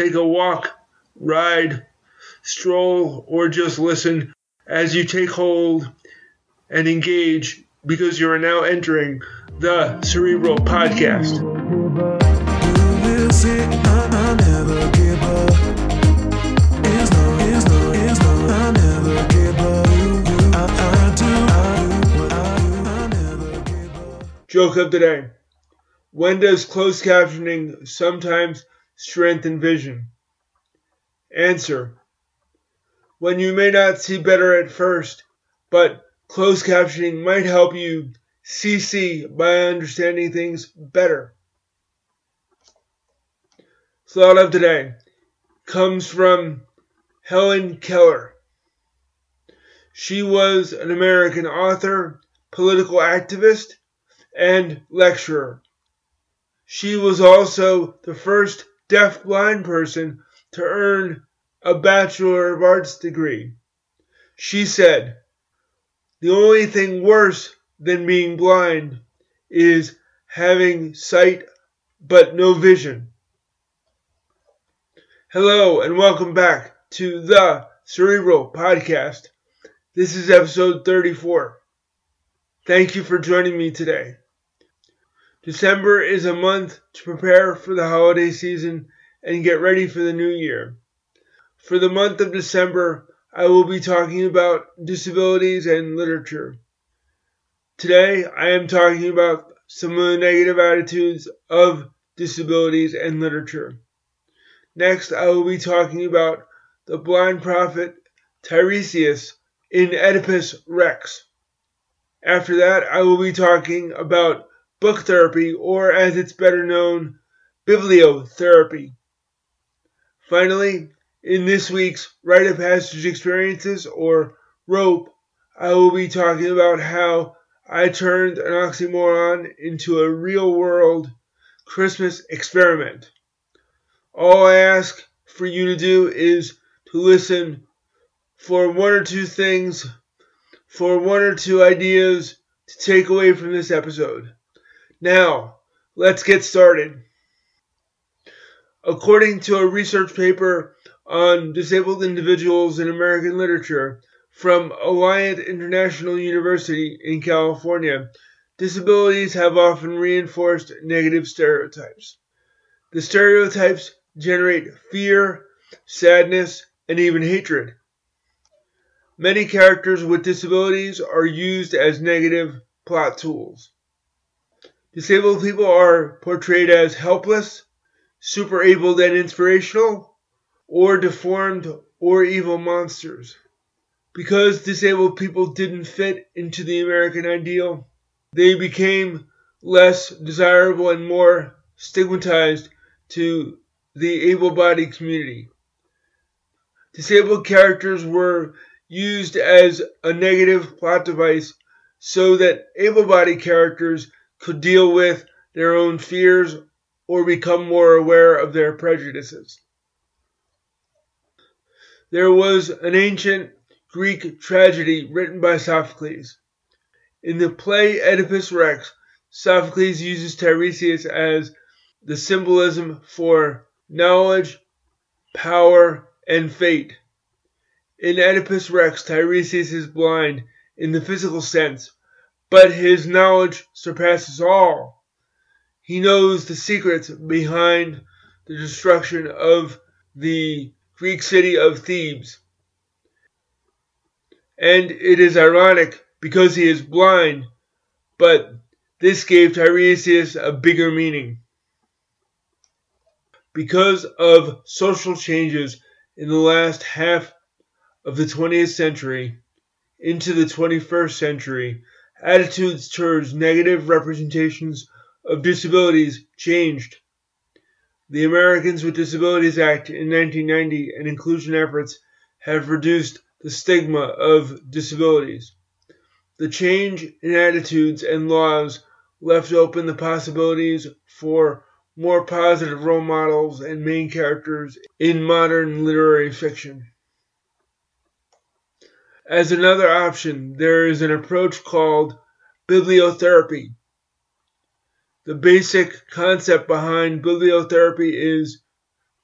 take 0.00 0.14
a 0.14 0.26
walk, 0.26 0.70
ride, 1.14 1.84
stroll, 2.42 3.22
or 3.28 3.50
just 3.50 3.78
listen 3.78 4.32
as 4.66 4.94
you 4.94 5.04
take 5.04 5.28
hold 5.28 5.90
and 6.70 6.88
engage 6.88 7.62
because 7.84 8.18
you 8.18 8.30
are 8.30 8.38
now 8.38 8.62
entering 8.62 9.20
the 9.58 10.00
Cerebral 10.00 10.56
Podcast. 10.56 11.36
Joke 24.48 24.76
of 24.78 24.90
the 24.90 24.98
day. 24.98 25.26
When 26.12 26.40
does 26.40 26.64
closed 26.64 27.04
captioning 27.04 27.86
sometimes 27.86 28.64
strengthen 29.00 29.58
vision? 29.58 30.08
Answer. 31.34 31.96
When 33.18 33.38
you 33.38 33.54
may 33.54 33.70
not 33.70 33.98
see 33.98 34.18
better 34.18 34.62
at 34.62 34.70
first, 34.70 35.24
but 35.70 36.04
closed 36.28 36.66
captioning 36.66 37.24
might 37.24 37.46
help 37.46 37.74
you 37.74 38.12
see 38.42 39.24
by 39.24 39.68
understanding 39.68 40.32
things 40.32 40.66
better. 40.66 41.32
Thought 44.06 44.36
of 44.36 44.50
today 44.50 44.96
comes 45.64 46.06
from 46.06 46.62
Helen 47.22 47.78
Keller. 47.78 48.34
She 49.94 50.22
was 50.22 50.74
an 50.74 50.90
American 50.90 51.46
author, 51.46 52.20
political 52.50 52.98
activist, 52.98 53.76
and 54.36 54.82
lecturer. 54.90 55.62
She 56.66 56.96
was 56.96 57.22
also 57.22 57.98
the 58.02 58.14
first 58.14 58.66
deaf-blind 58.90 59.64
person 59.64 60.20
to 60.50 60.62
earn 60.62 61.22
a 61.62 61.74
Bachelor 61.74 62.54
of 62.54 62.62
Arts 62.62 62.98
degree. 62.98 63.54
She 64.34 64.66
said, 64.66 65.18
The 66.20 66.30
only 66.32 66.66
thing 66.66 67.04
worse 67.04 67.54
than 67.78 68.04
being 68.04 68.36
blind 68.36 69.00
is 69.48 69.96
having 70.26 70.94
sight 70.94 71.44
but 72.00 72.34
no 72.34 72.54
vision. 72.54 73.12
Hello 75.32 75.82
and 75.82 75.96
welcome 75.96 76.34
back 76.34 76.74
to 76.90 77.20
the 77.22 77.68
Cerebral 77.84 78.50
Podcast. 78.50 79.28
This 79.94 80.16
is 80.16 80.30
episode 80.30 80.84
34. 80.84 81.58
Thank 82.66 82.96
you 82.96 83.04
for 83.04 83.20
joining 83.20 83.56
me 83.56 83.70
today. 83.70 84.16
December 85.42 86.02
is 86.02 86.26
a 86.26 86.34
month 86.34 86.80
to 86.92 87.02
prepare 87.02 87.56
for 87.56 87.74
the 87.74 87.88
holiday 87.88 88.30
season 88.30 88.88
and 89.22 89.42
get 89.42 89.60
ready 89.60 89.86
for 89.86 90.00
the 90.00 90.12
new 90.12 90.28
year. 90.28 90.76
For 91.56 91.78
the 91.78 91.88
month 91.88 92.20
of 92.20 92.32
December, 92.32 93.14
I 93.32 93.46
will 93.46 93.64
be 93.64 93.80
talking 93.80 94.26
about 94.26 94.66
disabilities 94.84 95.66
and 95.66 95.96
literature. 95.96 96.58
Today, 97.78 98.26
I 98.26 98.50
am 98.50 98.66
talking 98.66 99.08
about 99.08 99.54
some 99.66 99.92
of 99.92 100.10
the 100.10 100.18
negative 100.18 100.58
attitudes 100.58 101.26
of 101.48 101.88
disabilities 102.16 102.92
and 102.92 103.18
literature. 103.18 103.78
Next, 104.76 105.10
I 105.10 105.28
will 105.28 105.44
be 105.44 105.56
talking 105.56 106.04
about 106.04 106.46
the 106.84 106.98
blind 106.98 107.40
prophet 107.40 107.94
Tiresias 108.42 109.32
in 109.70 109.94
Oedipus 109.94 110.56
Rex. 110.66 111.24
After 112.22 112.56
that, 112.56 112.82
I 112.84 113.00
will 113.02 113.16
be 113.16 113.32
talking 113.32 113.92
about 113.92 114.49
book 114.80 115.00
therapy, 115.00 115.52
or 115.52 115.92
as 115.92 116.16
it's 116.16 116.32
better 116.32 116.64
known, 116.64 117.18
bibliotherapy. 117.66 118.94
Finally, 120.28 120.90
in 121.22 121.44
this 121.44 121.70
week's 121.70 122.14
Rite 122.24 122.46
of 122.46 122.56
Passage 122.56 123.04
Experiences, 123.04 123.86
or 123.86 124.36
ROPE, 124.66 125.14
I 125.58 125.74
will 125.74 125.90
be 125.90 126.08
talking 126.08 126.46
about 126.46 126.80
how 126.80 127.36
I 127.68 127.88
turned 127.90 128.38
an 128.38 128.52
oxymoron 128.52 129.52
into 129.58 130.00
a 130.00 130.10
real 130.10 130.54
world 130.54 131.10
Christmas 131.66 132.24
experiment. 132.30 133.10
All 134.14 134.46
I 134.46 134.56
ask 134.56 135.00
for 135.26 135.46
you 135.46 135.66
to 135.66 135.76
do 135.76 136.08
is 136.08 136.58
to 136.90 137.00
listen 137.00 137.66
for 138.38 138.70
one 138.70 138.92
or 138.92 139.04
two 139.04 139.26
things, 139.26 139.86
for 140.66 140.98
one 140.98 141.22
or 141.22 141.34
two 141.34 141.62
ideas 141.62 142.36
to 142.66 142.78
take 142.78 143.08
away 143.08 143.34
from 143.34 143.52
this 143.52 143.70
episode. 143.70 144.32
Now, 145.00 145.56
let's 145.96 146.22
get 146.22 146.44
started. 146.44 147.02
According 148.84 149.40
to 149.40 149.56
a 149.56 149.66
research 149.66 150.14
paper 150.14 150.76
on 151.06 151.54
disabled 151.54 152.02
individuals 152.04 152.78
in 152.78 152.88
American 152.88 153.38
literature 153.38 154.02
from 154.30 154.70
Alliant 154.70 155.46
International 155.46 156.18
University 156.18 156.98
in 157.02 157.22
California, 157.22 158.10
disabilities 158.58 159.32
have 159.34 159.56
often 159.56 159.98
reinforced 159.98 160.72
negative 160.82 161.26
stereotypes. 161.26 162.18
The 162.92 163.00
stereotypes 163.00 163.94
generate 164.18 164.74
fear, 164.90 165.46
sadness, 165.86 166.66
and 166.88 167.00
even 167.00 167.22
hatred. 167.22 167.74
Many 169.16 169.46
characters 169.46 170.04
with 170.04 170.24
disabilities 170.24 171.00
are 171.00 171.26
used 171.26 171.74
as 171.74 172.00
negative 172.00 172.60
plot 172.84 173.16
tools. 173.16 173.70
Disabled 174.92 175.42
people 175.42 175.66
are 175.66 176.18
portrayed 176.20 176.68
as 176.68 176.94
helpless, 176.94 177.62
super 178.18 178.60
abled 178.60 179.00
and 179.00 179.16
inspirational, 179.16 180.16
or 180.66 180.98
deformed 180.98 181.72
or 182.00 182.24
evil 182.24 182.58
monsters. 182.58 183.36
Because 184.12 184.64
disabled 184.64 185.16
people 185.16 185.48
didn't 185.48 185.84
fit 185.84 186.28
into 186.34 186.64
the 186.64 186.80
American 186.80 187.24
ideal, 187.24 187.88
they 188.32 188.56
became 188.56 189.28
less 189.62 190.08
desirable 190.08 190.90
and 190.90 191.06
more 191.06 191.54
stigmatized 191.76 192.68
to 193.10 193.58
the 193.94 194.30
able 194.30 194.50
bodied 194.50 194.94
community. 194.94 195.48
Disabled 196.94 197.46
characters 197.46 198.04
were 198.04 198.54
used 198.88 199.36
as 199.36 199.80
a 200.02 200.12
negative 200.12 200.78
plot 200.78 201.04
device 201.04 201.54
so 202.00 202.36
that 202.38 202.66
able 202.76 203.04
bodied 203.04 203.40
characters 203.40 204.10
could 204.40 204.60
deal 204.60 204.92
with 204.92 205.24
their 205.54 205.74
own 205.74 205.98
fears 205.98 206.56
or 207.06 207.24
become 207.24 207.66
more 207.66 207.94
aware 207.94 208.36
of 208.36 208.52
their 208.52 208.72
prejudices. 208.72 209.60
There 212.10 212.32
was 212.32 212.70
an 212.70 212.94
ancient 212.94 213.52
Greek 213.92 214.40
tragedy 214.40 215.08
written 215.12 215.40
by 215.40 215.58
Sophocles. 215.58 216.38
In 217.22 217.38
the 217.38 217.50
play 217.50 218.00
Oedipus 218.00 218.50
Rex, 218.50 218.92
Sophocles 219.30 220.00
uses 220.00 220.36
Tiresias 220.36 221.06
as 221.06 221.54
the 222.02 222.16
symbolism 222.16 223.00
for 223.06 223.66
knowledge, 223.88 224.58
power, 225.34 226.08
and 226.26 226.50
fate. 226.50 226.96
In 227.98 228.18
Oedipus 228.18 228.70
Rex, 228.70 229.04
Tiresias 229.04 229.72
is 229.72 229.86
blind 229.86 230.44
in 230.76 230.92
the 230.92 231.00
physical 231.00 231.42
sense, 231.42 231.92
but 232.50 232.72
his 232.72 233.06
knowledge 233.06 233.64
surpasses 233.72 234.40
all. 234.40 235.04
He 235.82 236.00
knows 236.00 236.44
the 236.44 236.56
secrets 236.56 237.08
behind 237.08 238.02
the 238.46 238.56
destruction 238.56 239.28
of 239.28 239.80
the 240.16 240.72
Greek 240.96 241.22
city 241.22 241.56
of 241.56 241.78
Thebes. 241.78 242.38
And 244.58 244.90
it 244.90 245.20
is 245.20 245.36
ironic 245.36 246.04
because 246.20 246.54
he 246.54 246.68
is 246.68 246.82
blind, 246.82 247.44
but 248.18 248.52
this 248.98 249.24
gave 249.24 249.52
Tiresias 249.52 250.36
a 250.36 250.52
bigger 250.52 250.90
meaning. 250.90 251.38
Because 253.54 254.04
of 254.04 254.62
social 254.64 255.16
changes 255.16 255.80
in 256.16 256.28
the 256.28 256.36
last 256.36 256.82
half 256.82 257.32
of 258.04 258.16
the 258.16 258.24
20th 258.24 258.68
century 258.68 259.38
into 259.98 260.32
the 260.34 260.44
21st 260.44 261.12
century, 261.12 261.82
attitudes 262.22 262.88
towards 262.88 263.34
negative 263.34 263.88
representations 263.88 264.88
of 265.24 265.42
disabilities 265.42 266.24
changed. 266.36 266.96
The 268.08 268.24
Americans 268.24 268.82
with 268.82 268.96
Disabilities 268.96 269.58
Act 269.58 269.90
in 269.90 270.10
1990 270.10 270.94
and 270.96 271.06
inclusion 271.06 271.54
efforts 271.54 271.98
have 272.38 272.68
reduced 272.68 273.18
the 273.40 273.50
stigma 273.50 274.00
of 274.00 274.70
disabilities. 274.70 275.52
The 276.38 276.48
change 276.48 277.06
in 277.22 277.34
attitudes 277.34 278.02
and 278.02 278.28
laws 278.28 278.82
left 279.20 279.52
open 279.52 279.86
the 279.86 279.94
possibilities 279.94 280.86
for 281.06 281.64
more 281.96 282.24
positive 282.24 282.84
role 282.84 283.00
models 283.00 283.60
and 283.60 283.84
main 283.84 284.10
characters 284.10 284.78
in 284.98 285.22
modern 285.22 285.84
literary 285.84 286.32
fiction. 286.32 286.86
As 289.30 289.52
another 289.52 289.88
option, 289.88 290.56
there 290.56 290.88
is 290.88 291.02
an 291.02 291.12
approach 291.12 291.62
called 291.62 292.18
bibliotherapy. 292.66 293.74
The 295.24 295.36
basic 295.36 296.10
concept 296.10 296.66
behind 296.66 297.22
bibliotherapy 297.22 298.12
is 298.12 298.60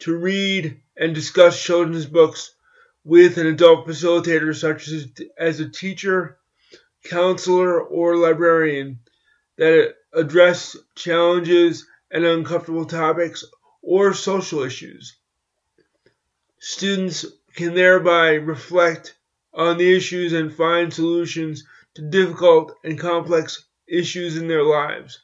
to 0.01 0.17
read 0.17 0.81
and 0.97 1.13
discuss 1.13 1.61
children's 1.61 2.07
books 2.07 2.55
with 3.03 3.37
an 3.37 3.49
adult 3.49 3.89
facilitator 3.89 4.55
such 4.55 4.87
as, 4.87 5.09
as 5.37 5.59
a 5.59 5.69
teacher, 5.69 6.39
counselor, 7.03 7.83
or 7.83 8.17
librarian 8.17 9.01
that 9.57 9.97
address 10.13 10.77
challenges 10.95 11.85
and 12.13 12.25
uncomfortable 12.25 12.85
topics 12.85 13.43
or 13.83 14.15
social 14.15 14.63
issues. 14.63 15.17
Students 16.61 17.27
can 17.57 17.75
thereby 17.75 18.35
reflect 18.35 19.16
on 19.57 19.79
the 19.79 19.97
issues 19.97 20.33
and 20.33 20.55
find 20.55 20.93
solutions 20.93 21.65
to 21.95 22.03
difficult 22.03 22.75
and 22.85 23.01
complex 23.01 23.65
issues 23.89 24.37
in 24.37 24.47
their 24.47 24.63
lives. 24.63 25.21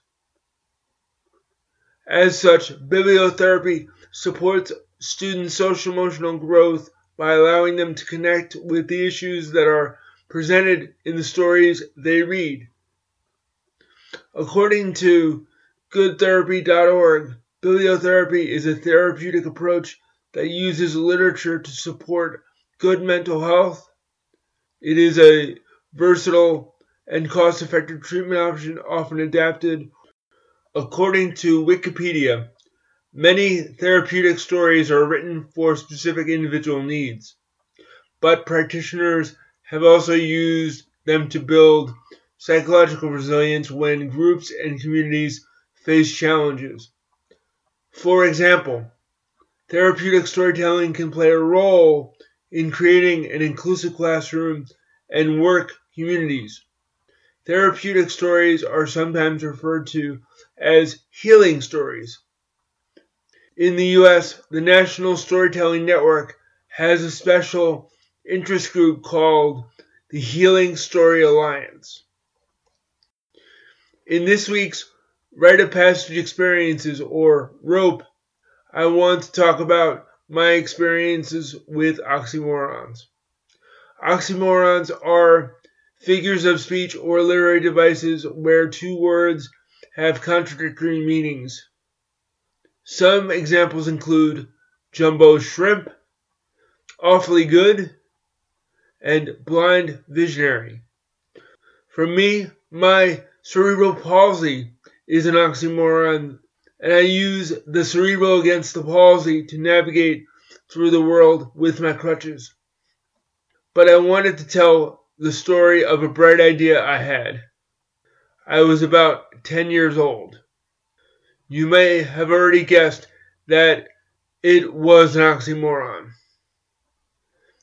As 2.06 2.40
such, 2.40 2.72
bibliotherapy 2.72 3.88
supports 4.10 4.72
students' 4.98 5.54
social 5.54 5.92
emotional 5.92 6.38
growth 6.38 6.90
by 7.16 7.34
allowing 7.34 7.76
them 7.76 7.94
to 7.94 8.06
connect 8.06 8.56
with 8.56 8.88
the 8.88 9.06
issues 9.06 9.52
that 9.52 9.68
are 9.68 9.98
presented 10.28 10.94
in 11.04 11.16
the 11.16 11.24
stories 11.24 11.82
they 11.96 12.22
read. 12.22 12.68
According 14.34 14.94
to 14.94 15.46
goodtherapy.org, 15.92 17.34
bibliotherapy 17.62 18.46
is 18.46 18.66
a 18.66 18.74
therapeutic 18.74 19.44
approach 19.44 20.00
that 20.32 20.48
uses 20.48 20.96
literature 20.96 21.58
to 21.58 21.70
support 21.70 22.42
good 22.78 23.02
mental 23.02 23.40
health. 23.40 23.86
It 24.82 24.98
is 24.98 25.18
a 25.18 25.56
versatile 25.94 26.74
and 27.06 27.30
cost 27.30 27.62
effective 27.62 28.02
treatment 28.02 28.40
option 28.40 28.78
often 28.78 29.20
adapted 29.20 29.90
According 30.74 31.34
to 31.36 31.66
Wikipedia, 31.66 32.48
many 33.12 33.60
therapeutic 33.60 34.38
stories 34.38 34.90
are 34.90 35.04
written 35.04 35.44
for 35.54 35.76
specific 35.76 36.28
individual 36.28 36.82
needs, 36.82 37.36
but 38.22 38.46
practitioners 38.46 39.36
have 39.64 39.84
also 39.84 40.14
used 40.14 40.86
them 41.04 41.28
to 41.28 41.40
build 41.40 41.92
psychological 42.38 43.10
resilience 43.10 43.70
when 43.70 44.08
groups 44.08 44.50
and 44.50 44.80
communities 44.80 45.46
face 45.84 46.16
challenges. 46.16 46.90
For 47.92 48.24
example, 48.24 48.90
therapeutic 49.68 50.26
storytelling 50.26 50.94
can 50.94 51.10
play 51.10 51.30
a 51.32 51.38
role 51.38 52.11
in 52.52 52.70
creating 52.70 53.32
an 53.32 53.40
inclusive 53.40 53.96
classroom 53.96 54.66
and 55.10 55.40
work 55.40 55.72
communities. 55.94 56.62
Therapeutic 57.46 58.10
stories 58.10 58.62
are 58.62 58.86
sometimes 58.86 59.42
referred 59.42 59.88
to 59.88 60.20
as 60.58 61.00
healing 61.10 61.62
stories. 61.62 62.20
In 63.56 63.76
the 63.76 63.86
US, 63.98 64.40
the 64.50 64.60
National 64.60 65.16
Storytelling 65.16 65.86
Network 65.86 66.36
has 66.68 67.02
a 67.02 67.10
special 67.10 67.90
interest 68.28 68.72
group 68.72 69.02
called 69.02 69.64
the 70.10 70.20
Healing 70.20 70.76
Story 70.76 71.22
Alliance. 71.22 72.04
In 74.06 74.24
this 74.24 74.48
week's 74.48 74.90
Rite 75.34 75.60
of 75.60 75.70
Passage 75.70 76.18
Experiences, 76.18 77.00
or 77.00 77.54
ROPE, 77.62 78.02
I 78.72 78.86
want 78.86 79.22
to 79.22 79.32
talk 79.32 79.60
about 79.60 80.06
my 80.28 80.52
experiences 80.52 81.56
with 81.66 81.98
oxymorons. 81.98 83.00
Oxymorons 84.02 84.90
are 85.04 85.56
figures 85.98 86.44
of 86.44 86.60
speech 86.60 86.96
or 86.96 87.22
literary 87.22 87.60
devices 87.60 88.26
where 88.26 88.68
two 88.68 88.98
words 88.98 89.50
have 89.94 90.22
contradictory 90.22 91.04
meanings. 91.04 91.68
Some 92.84 93.30
examples 93.30 93.88
include 93.88 94.48
jumbo 94.90 95.38
shrimp, 95.38 95.90
awfully 96.98 97.44
good, 97.44 97.94
and 99.00 99.36
blind 99.44 100.04
visionary. 100.08 100.82
For 101.88 102.06
me, 102.06 102.50
my 102.70 103.24
cerebral 103.42 103.94
palsy 103.94 104.72
is 105.06 105.26
an 105.26 105.34
oxymoron, 105.34 106.38
and 106.82 106.92
I 106.92 107.00
use 107.00 107.52
the 107.64 107.84
cerebral 107.84 108.40
against 108.40 108.74
the 108.74 108.82
palsy 108.82 109.44
to 109.46 109.58
navigate 109.58 110.26
through 110.68 110.90
the 110.90 111.00
world 111.00 111.52
with 111.54 111.80
my 111.80 111.92
crutches. 111.92 112.52
But 113.72 113.88
I 113.88 113.98
wanted 113.98 114.38
to 114.38 114.46
tell 114.46 115.06
the 115.16 115.32
story 115.32 115.84
of 115.84 116.02
a 116.02 116.08
bright 116.08 116.40
idea 116.40 116.84
I 116.84 116.98
had. 116.98 117.40
I 118.44 118.62
was 118.62 118.82
about 118.82 119.44
10 119.44 119.70
years 119.70 119.96
old. 119.96 120.40
You 121.48 121.68
may 121.68 122.02
have 122.02 122.30
already 122.32 122.64
guessed 122.64 123.06
that 123.46 123.88
it 124.42 124.74
was 124.74 125.14
an 125.14 125.22
oxymoron. 125.22 126.10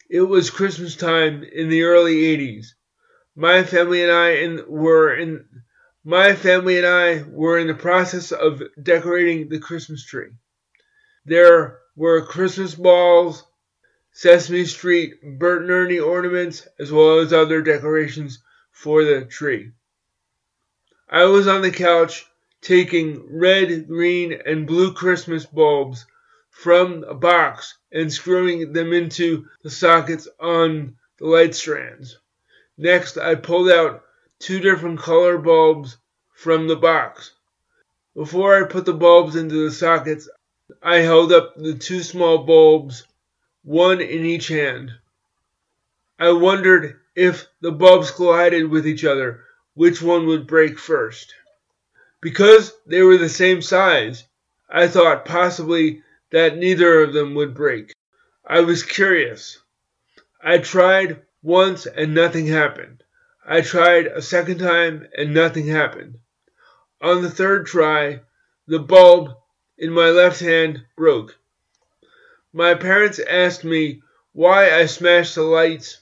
It 0.10 0.22
was 0.22 0.50
Christmas 0.50 0.96
time 0.96 1.44
in 1.44 1.68
the 1.68 1.84
early 1.84 2.22
80s. 2.38 2.68
My 3.36 3.64
family 3.64 4.02
and 4.02 4.12
I 4.12 4.30
in, 4.30 4.64
were 4.68 5.14
in 5.14 5.46
my 6.10 6.34
family 6.34 6.76
and 6.76 6.88
I 6.88 7.22
were 7.22 7.60
in 7.60 7.68
the 7.68 7.76
process 7.76 8.32
of 8.32 8.64
decorating 8.82 9.48
the 9.48 9.60
Christmas 9.60 10.04
tree. 10.04 10.32
There 11.24 11.78
were 11.96 12.26
Christmas 12.26 12.74
balls, 12.74 13.46
Sesame 14.12 14.66
Street, 14.66 15.22
Bert 15.38 15.62
and 15.62 15.70
Ernie 15.70 16.00
ornaments, 16.00 16.68
as 16.80 16.92
well 16.92 17.20
as 17.20 17.32
other 17.32 17.62
decorations 17.62 18.40
for 18.72 19.04
the 19.04 19.24
tree. 19.26 19.72
I 21.08 21.26
was 21.26 21.48
on 21.48 21.62
the 21.62 21.70
couch 21.70 22.26
taking 22.60 23.38
red, 23.38 23.88
green, 23.88 24.34
and 24.34 24.66
blue 24.66 24.94
Christmas 24.94 25.46
bulbs 25.46 26.08
from 26.50 27.04
a 27.04 27.14
box 27.14 27.78
and 27.92 28.12
screwing 28.12 28.74
them 28.74 28.94
into 28.94 29.46
the 29.62 29.70
sockets 29.70 30.28
on 30.40 30.96
the 31.20 31.28
light 31.28 31.54
strands. 31.54 32.18
Next, 32.80 33.20
I 33.20 33.36
pulled 33.36 33.70
out 33.70 34.06
two 34.40 34.60
different 34.60 35.00
color 35.00 35.38
bulbs 35.38 35.98
from 36.34 36.68
the 36.68 36.76
box. 36.76 37.32
Before 38.16 38.56
I 38.56 38.68
put 38.68 38.86
the 38.86 38.94
bulbs 38.94 39.36
into 39.36 39.66
the 39.66 39.72
sockets, 39.72 40.30
I 40.82 40.98
held 40.98 41.32
up 41.32 41.56
the 41.56 41.74
two 41.74 42.02
small 42.02 42.40
bulbs, 42.40 43.06
one 43.64 44.02
in 44.02 44.26
each 44.26 44.48
hand. 44.48 44.92
I 46.18 46.32
wondered 46.32 47.00
if 47.16 47.48
the 47.62 47.72
bulbs 47.72 48.12
collided 48.12 48.70
with 48.70 48.88
each 48.88 49.06
other 49.06 49.44
which 49.74 50.02
one 50.02 50.28
would 50.28 50.48
break 50.48 50.80
first. 50.80 51.34
Because 52.22 52.74
they 52.86 53.02
were 53.02 53.18
the 53.18 53.30
same 53.30 53.62
size, 53.62 54.26
I 54.70 54.88
thought 54.88 55.26
possibly 55.26 56.04
that 56.32 56.58
neither 56.58 57.02
of 57.02 57.14
them 57.14 57.36
would 57.36 57.54
break. 57.54 57.94
I 58.46 58.62
was 58.62 58.84
curious. 58.84 59.60
I 60.42 60.58
tried 60.58 61.22
once 61.42 61.86
and 61.86 62.14
nothing 62.14 62.48
happened. 62.48 63.04
I 63.52 63.62
tried 63.62 64.06
a 64.06 64.22
second 64.22 64.60
time 64.60 65.08
and 65.18 65.34
nothing 65.34 65.66
happened. 65.66 66.20
On 67.02 67.24
the 67.24 67.32
third 67.32 67.66
try, 67.66 68.22
the 68.68 68.78
bulb 68.78 69.36
in 69.76 69.92
my 69.92 70.10
left 70.10 70.40
hand 70.40 70.86
broke. 70.96 71.36
My 72.54 72.76
parents 72.76 73.18
asked 73.18 73.64
me 73.64 74.04
why 74.34 74.70
I 74.70 74.86
smashed 74.86 75.34
the 75.34 75.42
lights. 75.42 75.98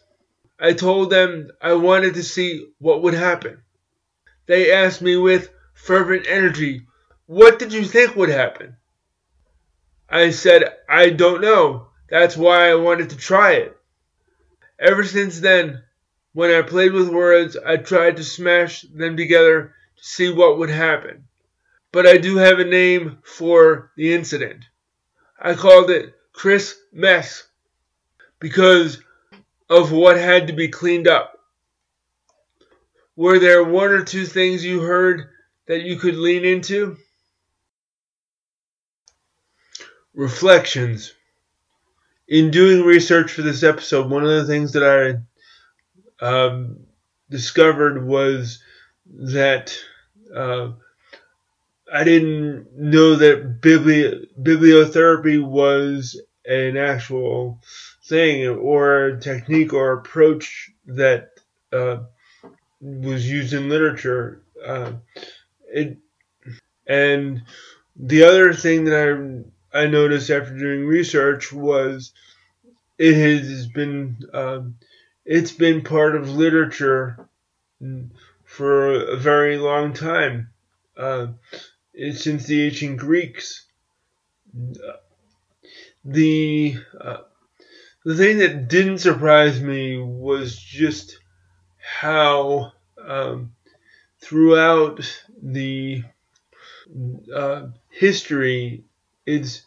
I 0.59 0.73
told 0.73 1.09
them 1.09 1.49
I 1.61 1.71
wanted 1.75 2.15
to 2.15 2.23
see 2.23 2.67
what 2.79 3.01
would 3.03 3.13
happen. 3.13 3.63
They 4.45 4.73
asked 4.73 5.01
me 5.01 5.15
with 5.15 5.49
fervent 5.73 6.25
energy, 6.27 6.85
What 7.27 7.59
did 7.59 7.71
you 7.71 7.85
think 7.85 8.17
would 8.17 8.27
happen? 8.27 8.75
I 10.09 10.31
said, 10.31 10.75
I 10.89 11.11
don't 11.11 11.39
know. 11.39 11.87
That's 12.09 12.35
why 12.35 12.69
I 12.69 12.75
wanted 12.75 13.11
to 13.11 13.17
try 13.17 13.53
it. 13.53 13.77
Ever 14.77 15.05
since 15.05 15.39
then, 15.39 15.83
when 16.37 16.51
I 16.51 16.61
played 16.61 16.93
with 16.93 17.09
words, 17.09 17.57
I 17.57 17.77
tried 17.77 18.17
to 18.17 18.23
smash 18.23 18.83
them 18.93 19.17
together 19.17 19.73
to 19.95 20.03
see 20.03 20.31
what 20.31 20.59
would 20.59 20.69
happen. 20.69 21.23
But 21.91 22.05
I 22.05 22.17
do 22.17 22.37
have 22.37 22.59
a 22.59 22.63
name 22.63 23.17
for 23.23 23.89
the 23.97 24.13
incident. 24.13 24.63
I 25.41 25.55
called 25.55 25.89
it 25.89 26.13
Chris 26.33 26.77
Mess 26.93 27.43
because 28.37 29.01
of 29.67 29.91
what 29.91 30.15
had 30.15 30.45
to 30.45 30.53
be 30.53 30.67
cleaned 30.67 31.07
up. 31.07 31.39
Were 33.15 33.39
there 33.39 33.63
one 33.63 33.89
or 33.89 34.03
two 34.03 34.27
things 34.27 34.63
you 34.63 34.81
heard 34.81 35.29
that 35.65 35.81
you 35.81 35.95
could 35.95 36.17
lean 36.17 36.45
into? 36.45 36.97
Reflections. 40.13 41.15
In 42.27 42.51
doing 42.51 42.85
research 42.85 43.31
for 43.31 43.41
this 43.41 43.63
episode, 43.63 44.11
one 44.11 44.23
of 44.23 44.29
the 44.29 44.45
things 44.45 44.73
that 44.73 44.83
I 44.83 45.19
um, 46.21 46.79
discovered 47.29 48.05
was 48.05 48.61
that 49.07 49.77
uh, 50.35 50.71
I 51.91 52.03
didn't 52.03 52.77
know 52.77 53.15
that 53.15 53.61
bibli- 53.61 54.27
bibliotherapy 54.41 55.41
was 55.43 56.21
an 56.45 56.77
actual 56.77 57.61
thing 58.05 58.47
or 58.47 59.17
technique 59.21 59.73
or 59.73 59.93
approach 59.93 60.71
that 60.87 61.31
uh, 61.71 61.99
was 62.81 63.29
used 63.29 63.53
in 63.53 63.69
literature. 63.69 64.43
Uh, 64.65 64.93
it 65.69 65.97
and 66.87 67.43
the 67.95 68.23
other 68.23 68.53
thing 68.53 68.85
that 68.85 69.43
I 69.73 69.83
I 69.83 69.87
noticed 69.87 70.29
after 70.29 70.57
doing 70.57 70.85
research 70.85 71.51
was 71.53 72.13
it 72.97 73.13
has 73.15 73.67
been 73.67 74.17
um, 74.33 74.75
it's 75.27 75.51
been 75.51 75.81
part 75.81 76.15
of 76.15 76.29
literature 76.29 77.27
for 78.45 78.93
a 78.93 79.17
very 79.17 79.57
long 79.57 79.93
time. 79.93 80.49
Uh, 80.97 81.27
since 82.13 82.45
the 82.45 82.65
ancient 82.65 82.97
Greeks. 82.97 83.65
The 86.05 86.77
uh, 86.99 87.17
the 88.05 88.15
thing 88.15 88.37
that 88.37 88.67
didn't 88.67 88.99
surprise 88.99 89.59
me 89.59 89.97
was 89.97 90.55
just 90.55 91.19
how 91.77 92.71
um, 93.05 93.53
throughout 94.21 95.01
the 95.41 96.03
uh, 97.33 97.67
history, 97.89 98.83
its 99.25 99.63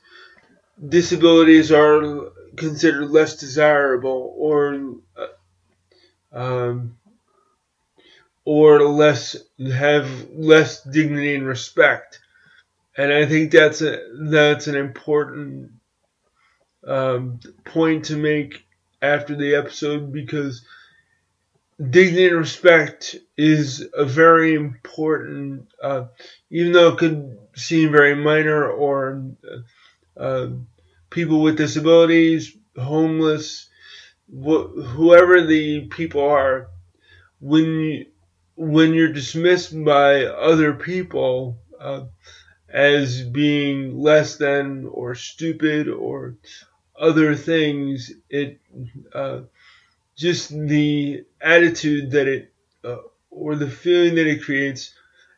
disabilities 0.89 1.71
are 1.71 2.31
considered 2.57 3.11
less 3.11 3.37
desirable 3.37 4.35
or 4.39 4.95
um, 6.33 6.97
or 8.45 8.83
less 8.83 9.37
have 9.73 10.29
less 10.33 10.83
dignity 10.85 11.35
and 11.35 11.47
respect. 11.47 12.21
And 12.97 13.13
I 13.13 13.27
think 13.27 13.53
that's 13.53 13.83
a 13.83 13.99
that's 14.31 14.67
an 14.69 14.77
important 14.77 15.73
um, 16.87 17.41
point 17.65 18.07
to 18.07 18.17
make 18.17 18.65
after 19.03 19.35
the 19.35 19.55
episode 19.55 20.13
because 20.13 20.65
dignity 21.79 22.29
and 22.29 22.37
respect 22.39 23.17
is 23.37 23.89
a 23.95 24.05
very 24.05 24.55
important, 24.55 25.69
uh, 25.83 26.07
even 26.51 26.73
though 26.73 26.89
it 26.89 26.99
could 26.99 27.39
seem 27.55 27.91
very 27.93 28.15
minor 28.15 28.69
or 28.71 29.23
uh, 29.51 29.75
uh, 30.21 30.51
people 31.11 31.43
with 31.43 31.59
disabilities, 31.59 32.57
homeless, 32.79 33.70
wh- 34.31 34.73
whoever 34.95 35.47
the 35.47 35.87
people 35.89 36.23
are, 36.23 36.69
when 37.41 38.07
when 38.57 38.95
you're 38.95 39.13
dismissed 39.13 39.73
by 39.85 40.25
other 40.27 40.75
people 40.75 41.59
uh, 41.81 42.05
as 42.69 43.23
being 43.23 43.99
less 43.99 44.37
than 44.37 44.87
or 44.87 45.15
stupid 45.15 45.89
or 45.89 46.37
other 46.99 47.35
things, 47.35 48.13
it 48.31 48.61
uh, 49.15 49.41
just 50.17 50.51
the 50.51 51.25
attitude 51.41 52.11
that 52.13 52.29
it 52.29 52.53
uh, 52.85 52.99
or 53.31 53.57
the 53.57 53.71
feeling 53.71 54.17
that 54.17 54.27
it 54.27 54.43
creates 54.43 54.95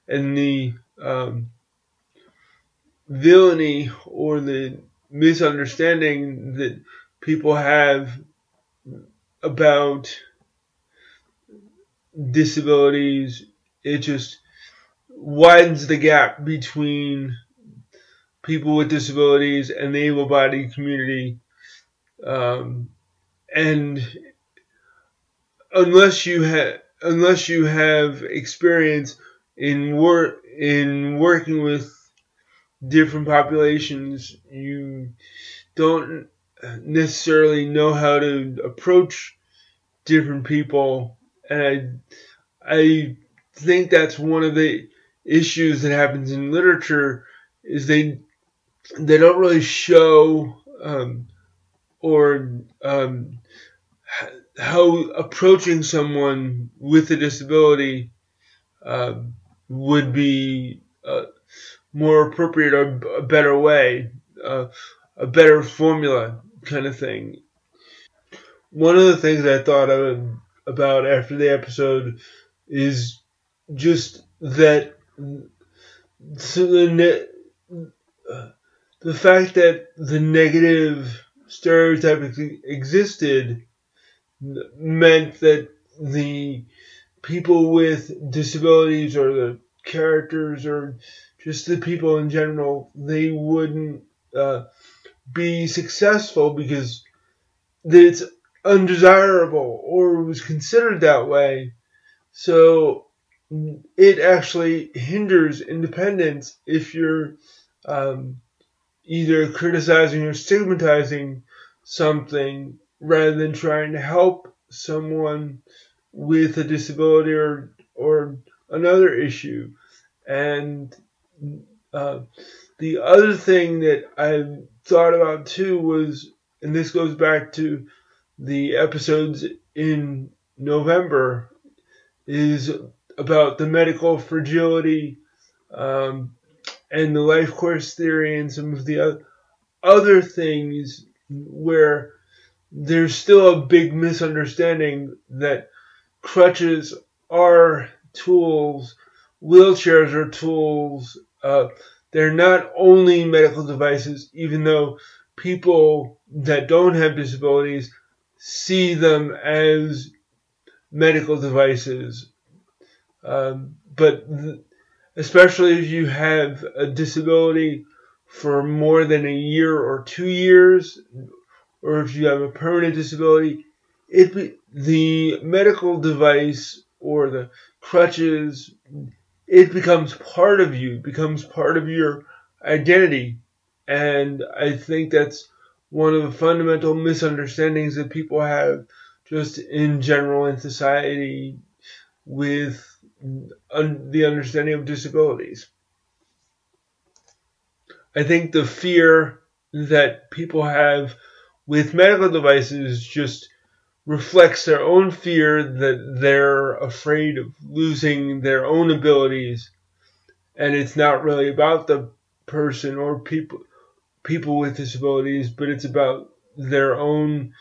and 0.08 0.36
the 0.36 0.74
um, 1.02 1.50
villainy 3.08 3.90
or 4.06 4.40
the 4.40 4.78
misunderstanding 5.10 6.54
that 6.54 6.80
people 7.20 7.54
have 7.54 8.10
about 9.42 10.14
disabilities, 12.30 13.44
it 13.82 13.98
just 13.98 14.38
widens 15.08 15.86
the 15.86 15.96
gap 15.96 16.44
between 16.44 17.36
people 18.42 18.76
with 18.76 18.90
disabilities 18.90 19.70
and 19.70 19.94
the 19.94 20.02
able-bodied 20.02 20.74
community. 20.74 21.38
Um, 22.24 22.90
and 23.54 24.00
unless 25.72 26.26
you 26.26 26.42
have 26.42 26.80
unless 27.02 27.48
you 27.48 27.64
have 27.64 28.22
experience 28.22 29.16
in 29.56 29.96
work 29.96 30.44
in 30.56 31.18
working 31.18 31.62
with 31.62 31.92
different 32.86 33.26
populations, 33.26 34.36
you 34.50 35.12
don't 35.74 36.28
necessarily 36.80 37.68
know 37.68 37.92
how 37.92 38.18
to 38.18 38.58
approach 38.64 39.36
different 40.04 40.44
people. 40.44 41.18
And 41.48 42.00
I, 42.64 42.74
I 42.74 43.16
think 43.54 43.90
that's 43.90 44.18
one 44.18 44.44
of 44.44 44.54
the 44.54 44.88
issues 45.24 45.82
that 45.82 45.92
happens 45.92 46.32
in 46.32 46.50
literature 46.50 47.26
is 47.62 47.86
they 47.86 48.18
they 48.98 49.16
don't 49.16 49.38
really 49.38 49.60
show 49.60 50.56
um, 50.82 51.28
or 52.00 52.50
um, 52.84 53.38
how 54.58 55.02
approaching 55.10 55.82
someone 55.82 56.70
with 56.78 57.10
a 57.12 57.16
disability 57.16 58.10
uh, 58.84 59.14
would 59.68 60.12
be 60.12 60.80
uh, 61.06 61.24
more 61.92 62.28
appropriate 62.28 62.74
or 62.74 63.16
a 63.16 63.22
better 63.22 63.56
way, 63.56 64.10
uh, 64.44 64.66
a 65.16 65.26
better 65.26 65.62
formula 65.62 66.42
kind 66.64 66.86
of 66.86 66.98
thing. 66.98 67.42
One 68.70 68.96
of 68.96 69.04
the 69.04 69.16
things 69.16 69.44
I 69.44 69.62
thought 69.62 69.90
of 69.90 70.26
about 70.66 71.06
after 71.06 71.36
the 71.36 71.52
episode 71.52 72.20
is 72.68 73.20
just 73.74 74.22
that 74.40 74.96
the 76.20 77.28
the 79.00 79.14
fact 79.14 79.54
that 79.54 79.88
the 79.96 80.20
negative 80.20 81.24
stereotype 81.48 82.32
existed 82.64 83.62
meant 84.40 85.40
that 85.40 85.68
the 86.00 86.64
people 87.22 87.72
with 87.72 88.30
disabilities 88.30 89.16
or 89.16 89.32
the 89.32 89.58
characters 89.84 90.66
or 90.66 90.98
just 91.42 91.66
the 91.66 91.76
people 91.78 92.18
in 92.18 92.30
general 92.30 92.90
they 92.94 93.30
wouldn't 93.30 94.04
uh, 94.36 94.64
be 95.30 95.66
successful 95.66 96.54
because 96.54 97.04
it's 97.84 98.22
undesirable 98.64 99.80
or 99.84 100.22
was 100.22 100.40
considered 100.42 101.00
that 101.00 101.28
way. 101.28 101.72
So 102.32 103.06
it 103.96 104.18
actually 104.18 104.90
hinders 104.94 105.60
independence 105.60 106.56
if 106.66 106.94
you're 106.94 107.34
um, 107.86 108.40
either 109.04 109.50
criticizing 109.52 110.22
or 110.22 110.34
stigmatizing 110.34 111.42
something 111.84 112.78
rather 113.00 113.34
than 113.34 113.52
trying 113.52 113.92
to 113.92 114.00
help 114.00 114.54
someone 114.70 115.62
with 116.12 116.56
a 116.58 116.64
disability 116.64 117.32
or 117.32 117.72
or 117.94 118.38
another 118.70 119.12
issue. 119.12 119.72
And 120.26 120.94
uh, 121.92 122.20
the 122.82 122.98
other 122.98 123.32
thing 123.32 123.78
that 123.78 124.06
I 124.18 124.42
thought 124.82 125.14
about 125.14 125.46
too 125.46 125.78
was, 125.78 126.32
and 126.62 126.74
this 126.74 126.90
goes 126.90 127.14
back 127.14 127.52
to 127.52 127.86
the 128.40 128.76
episodes 128.76 129.44
in 129.76 130.30
November 130.58 131.54
is 132.26 132.72
about 133.16 133.58
the 133.58 133.66
medical 133.66 134.18
fragility 134.18 135.18
um, 135.70 136.34
and 136.90 137.14
the 137.14 137.20
life 137.20 137.52
course 137.52 137.94
theory 137.94 138.40
and 138.40 138.52
some 138.52 138.72
of 138.72 138.84
the 138.84 139.24
other 139.84 140.20
things 140.20 141.06
where 141.30 142.14
there's 142.72 143.14
still 143.14 143.52
a 143.52 143.66
big 143.66 143.94
misunderstanding 143.94 145.16
that 145.30 145.70
crutches 146.20 146.94
are 147.30 147.88
tools, 148.12 148.96
wheelchairs 149.40 150.14
are 150.14 150.30
tools. 150.30 151.16
Uh, 151.44 151.68
they're 152.12 152.32
not 152.32 152.70
only 152.76 153.24
medical 153.24 153.64
devices, 153.64 154.30
even 154.34 154.64
though 154.64 154.98
people 155.36 156.20
that 156.30 156.68
don't 156.68 156.94
have 156.94 157.16
disabilities 157.16 157.92
see 158.38 158.94
them 158.94 159.32
as 159.32 160.10
medical 160.90 161.40
devices. 161.40 162.32
Um, 163.24 163.76
but 163.94 164.28
th- 164.28 164.60
especially 165.16 165.78
if 165.78 165.88
you 165.88 166.06
have 166.06 166.64
a 166.76 166.86
disability 166.86 167.84
for 168.26 168.62
more 168.62 169.04
than 169.04 169.26
a 169.26 169.34
year 169.34 169.78
or 169.78 170.02
two 170.02 170.28
years, 170.28 170.98
or 171.82 172.00
if 172.00 172.14
you 172.14 172.26
have 172.26 172.40
a 172.40 172.48
permanent 172.48 172.94
disability, 172.94 173.64
it 174.08 174.34
be, 174.34 174.54
the 174.72 175.40
medical 175.42 175.98
device 175.98 176.82
or 177.00 177.30
the 177.30 177.50
crutches, 177.80 178.72
it 179.52 179.70
becomes 179.70 180.14
part 180.14 180.62
of 180.62 180.74
you, 180.74 180.98
becomes 180.98 181.44
part 181.44 181.76
of 181.76 181.86
your 181.86 182.24
identity. 182.64 183.36
And 183.86 184.42
I 184.56 184.78
think 184.78 185.12
that's 185.12 185.46
one 185.90 186.14
of 186.14 186.22
the 186.22 186.32
fundamental 186.32 186.94
misunderstandings 186.94 187.96
that 187.96 188.08
people 188.08 188.40
have 188.40 188.86
just 189.26 189.58
in 189.58 190.00
general 190.00 190.46
in 190.46 190.56
society 190.56 191.58
with 192.24 192.82
un- 193.70 194.10
the 194.10 194.24
understanding 194.24 194.72
of 194.72 194.86
disabilities. 194.86 195.66
I 198.16 198.22
think 198.22 198.52
the 198.52 198.64
fear 198.64 199.40
that 199.74 200.30
people 200.30 200.62
have 200.62 201.14
with 201.66 201.92
medical 201.92 202.30
devices 202.30 203.06
just 203.06 203.50
reflects 204.06 204.64
their 204.64 204.80
own 204.80 205.10
fear 205.10 205.62
that 205.62 206.16
they're 206.20 206.74
afraid 206.74 207.38
of 207.38 207.46
losing 207.64 208.40
their 208.40 208.66
own 208.66 208.90
abilities 208.90 209.70
and 210.56 210.74
it's 210.74 210.96
not 210.96 211.24
really 211.24 211.48
about 211.48 211.86
the 211.86 212.10
person 212.46 212.96
or 212.96 213.20
people 213.20 213.60
people 214.22 214.58
with 214.58 214.76
disabilities, 214.76 215.50
but 215.50 215.68
it's 215.68 215.84
about 215.84 216.30
their 216.56 216.98
own 216.98 217.52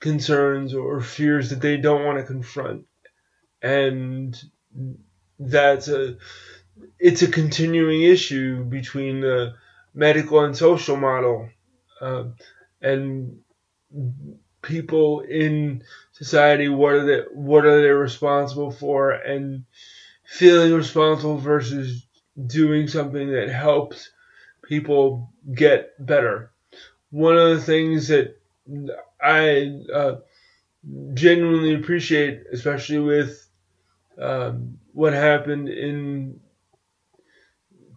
concerns 0.00 0.74
or 0.74 1.00
fears 1.00 1.50
that 1.50 1.60
they 1.60 1.76
don't 1.76 2.04
want 2.04 2.18
to 2.18 2.24
confront. 2.24 2.86
And 3.62 4.40
that's 5.38 5.88
a 5.88 6.16
it's 6.98 7.22
a 7.22 7.30
continuing 7.30 8.02
issue 8.02 8.64
between 8.64 9.20
the 9.20 9.54
medical 9.94 10.44
and 10.44 10.56
social 10.56 10.96
model 10.96 11.50
uh, 12.00 12.24
and 12.80 13.40
people 14.62 15.20
in 15.20 15.82
society 16.12 16.68
what 16.68 16.92
are 16.92 17.06
they 17.06 17.22
what 17.32 17.64
are 17.64 17.82
they 17.82 17.88
responsible 17.88 18.70
for? 18.70 19.10
And 19.10 19.64
feeling 20.24 20.72
responsible 20.74 21.38
versus 21.38 22.06
doing 22.46 22.88
something 22.88 23.30
that 23.32 23.48
helps 23.48 24.10
people 24.62 25.32
get 25.52 25.92
better. 26.04 26.50
One 27.10 27.36
of 27.36 27.56
the 27.56 27.62
things 27.62 28.08
that 28.08 28.36
i 29.22 29.80
uh, 29.92 30.16
genuinely 31.14 31.74
appreciate 31.74 32.44
especially 32.52 32.98
with 32.98 33.48
um, 34.18 34.78
what 34.92 35.12
happened 35.12 35.68
in 35.68 36.40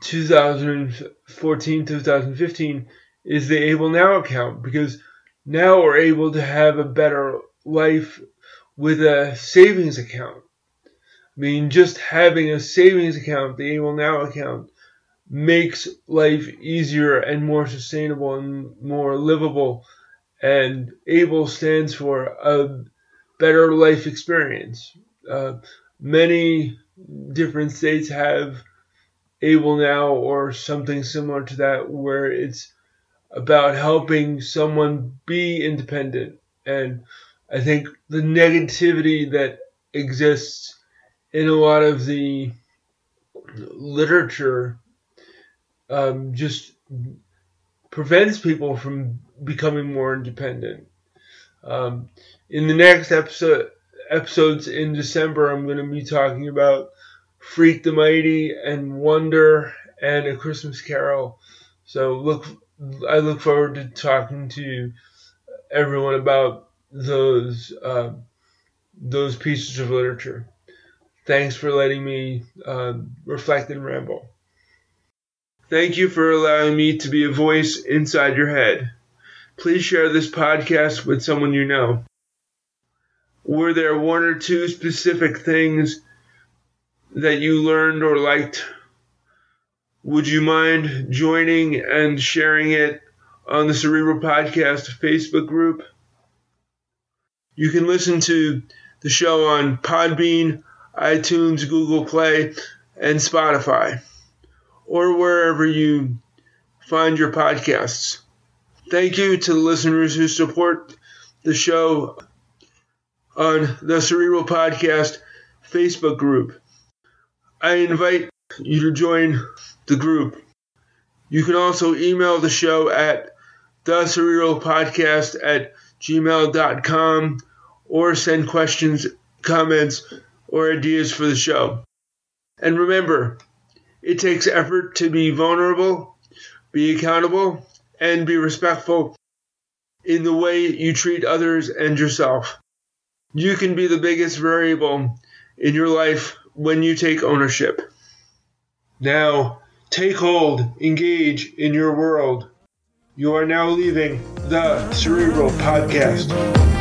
2014 0.01 1.85
2015 1.85 2.87
is 3.23 3.47
the 3.47 3.57
able 3.57 3.89
now 3.89 4.15
account. 4.15 4.61
Because 4.61 4.99
now 5.45 5.81
we're 5.81 5.97
able 5.97 6.31
to 6.31 6.41
have 6.41 6.77
a 6.77 6.83
better 6.83 7.39
life 7.65 8.19
with 8.77 9.01
a 9.01 9.35
savings 9.35 9.97
account. 9.97 10.43
I 10.85 11.39
mean, 11.39 11.69
just 11.69 11.97
having 11.97 12.51
a 12.51 12.59
savings 12.59 13.17
account, 13.17 13.57
the 13.57 13.71
Able 13.71 13.95
Now 13.95 14.21
account, 14.21 14.69
makes 15.29 15.87
life 16.07 16.47
easier 16.61 17.19
and 17.19 17.45
more 17.45 17.65
sustainable 17.65 18.35
and 18.35 18.75
more 18.81 19.17
livable. 19.17 19.85
And 20.41 20.91
ABLE 21.07 21.47
stands 21.47 21.93
for 21.93 22.25
a 22.25 22.83
better 23.39 23.73
life 23.73 24.05
experience. 24.05 24.95
Uh, 25.29 25.53
many 25.99 26.77
different 27.31 27.71
states 27.71 28.09
have 28.09 28.57
Able 29.41 29.77
Now 29.77 30.13
or 30.13 30.51
something 30.53 31.03
similar 31.03 31.43
to 31.43 31.55
that, 31.57 31.89
where 31.89 32.31
it's 32.31 32.72
about 33.33 33.75
helping 33.75 34.39
someone 34.39 35.19
be 35.25 35.65
independent. 35.65 36.39
And 36.65 37.03
I 37.51 37.59
think 37.59 37.87
the 38.07 38.21
negativity 38.21 39.31
that 39.31 39.59
exists 39.93 40.77
in 41.31 41.49
a 41.49 41.53
lot 41.53 41.83
of 41.83 42.05
the 42.05 42.51
literature 43.55 44.79
um, 45.89 46.33
just 46.33 46.71
prevents 47.89 48.39
people 48.39 48.77
from 48.77 49.19
becoming 49.43 49.93
more 49.93 50.13
independent. 50.13 50.87
Um, 51.63 52.09
in 52.49 52.67
the 52.67 52.73
next 52.73 53.11
episode, 53.11 53.71
episodes 54.09 54.67
in 54.67 54.93
December, 54.93 55.49
I'm 55.49 55.65
going 55.65 55.77
to 55.77 55.91
be 55.91 56.03
talking 56.03 56.49
about 56.49 56.91
Freak 57.39 57.83
the 57.83 57.91
Mighty 57.91 58.53
and 58.53 58.99
Wonder 58.99 59.73
and 60.01 60.27
A 60.27 60.35
Christmas 60.35 60.81
Carol. 60.81 61.39
So 61.85 62.15
look 62.15 62.45
I 63.07 63.19
look 63.19 63.41
forward 63.41 63.75
to 63.75 63.85
talking 63.85 64.49
to 64.49 64.91
everyone 65.71 66.15
about 66.15 66.69
those 66.91 67.71
uh, 67.71 68.13
those 68.99 69.35
pieces 69.35 69.79
of 69.79 69.89
literature. 69.89 70.47
Thanks 71.25 71.55
for 71.55 71.71
letting 71.71 72.03
me 72.03 72.43
uh, 72.65 72.93
reflect 73.25 73.69
and 73.69 73.83
ramble. 73.83 74.27
Thank 75.69 75.97
you 75.97 76.09
for 76.09 76.31
allowing 76.31 76.75
me 76.75 76.97
to 76.99 77.09
be 77.09 77.23
a 77.23 77.31
voice 77.31 77.77
inside 77.79 78.37
your 78.37 78.49
head. 78.49 78.91
Please 79.57 79.83
share 79.83 80.09
this 80.09 80.29
podcast 80.29 81.05
with 81.05 81.23
someone 81.23 81.53
you 81.53 81.65
know. 81.65 82.03
Were 83.45 83.73
there 83.73 83.97
one 83.97 84.23
or 84.23 84.35
two 84.35 84.67
specific 84.67 85.39
things 85.39 86.01
that 87.15 87.39
you 87.39 87.63
learned 87.63 88.03
or 88.03 88.17
liked 88.17 88.65
would 90.03 90.27
you 90.27 90.41
mind 90.41 91.07
joining 91.09 91.75
and 91.75 92.21
sharing 92.21 92.71
it 92.71 93.01
on 93.47 93.67
the 93.67 93.73
Cerebral 93.73 94.19
Podcast 94.19 94.99
Facebook 94.99 95.47
group? 95.47 95.81
You 97.55 97.69
can 97.69 97.87
listen 97.87 98.19
to 98.21 98.61
the 98.99 99.09
show 99.09 99.47
on 99.47 99.77
Podbean, 99.77 100.63
iTunes, 100.97 101.67
Google 101.69 102.05
Play, 102.05 102.53
and 102.99 103.17
Spotify, 103.17 104.01
or 104.85 105.17
wherever 105.17 105.65
you 105.65 106.17
find 106.81 107.17
your 107.17 107.31
podcasts. 107.31 108.19
Thank 108.91 109.17
you 109.17 109.37
to 109.37 109.53
the 109.53 109.59
listeners 109.59 110.15
who 110.15 110.27
support 110.27 110.95
the 111.43 111.53
show 111.53 112.17
on 113.37 113.77
the 113.81 114.01
Cerebral 114.01 114.43
Podcast 114.43 115.17
Facebook 115.71 116.17
group. 116.17 116.59
I 117.61 117.75
invite 117.75 118.29
you 118.59 118.81
to 118.81 118.91
join 118.91 119.39
the 119.93 119.99
group. 119.99 120.43
You 121.29 121.43
can 121.43 121.55
also 121.55 121.93
email 121.95 122.39
the 122.39 122.49
show 122.49 122.89
at 122.89 123.29
the 123.83 123.93
podcast 124.61 125.35
at 125.43 125.73
gmail.com 126.01 127.39
or 127.85 128.15
send 128.15 128.47
questions, 128.47 129.07
comments, 129.41 130.13
or 130.47 130.71
ideas 130.71 131.11
for 131.11 131.25
the 131.25 131.35
show. 131.35 131.83
And 132.59 132.79
remember, 132.79 133.37
it 134.01 134.19
takes 134.19 134.47
effort 134.47 134.95
to 134.95 135.09
be 135.09 135.29
vulnerable, 135.29 136.17
be 136.71 136.95
accountable, 136.95 137.65
and 137.99 138.25
be 138.25 138.37
respectful 138.37 139.15
in 140.03 140.23
the 140.23 140.33
way 140.33 140.67
you 140.67 140.93
treat 140.93 141.23
others 141.23 141.69
and 141.69 141.99
yourself. 141.99 142.57
You 143.33 143.55
can 143.55 143.75
be 143.75 143.87
the 143.87 143.97
biggest 143.99 144.39
variable 144.39 145.19
in 145.57 145.73
your 145.75 145.89
life 145.89 146.35
when 146.53 146.83
you 146.83 146.95
take 146.95 147.23
ownership. 147.23 147.81
Now, 148.99 149.62
Take 149.93 150.15
hold, 150.15 150.81
engage 150.81 151.53
in 151.53 151.71
your 151.71 151.95
world. 151.95 152.49
You 153.15 153.35
are 153.35 153.45
now 153.45 153.69
leaving 153.69 154.19
the 154.49 154.91
Cerebral 154.91 155.51
Podcast. 155.51 156.72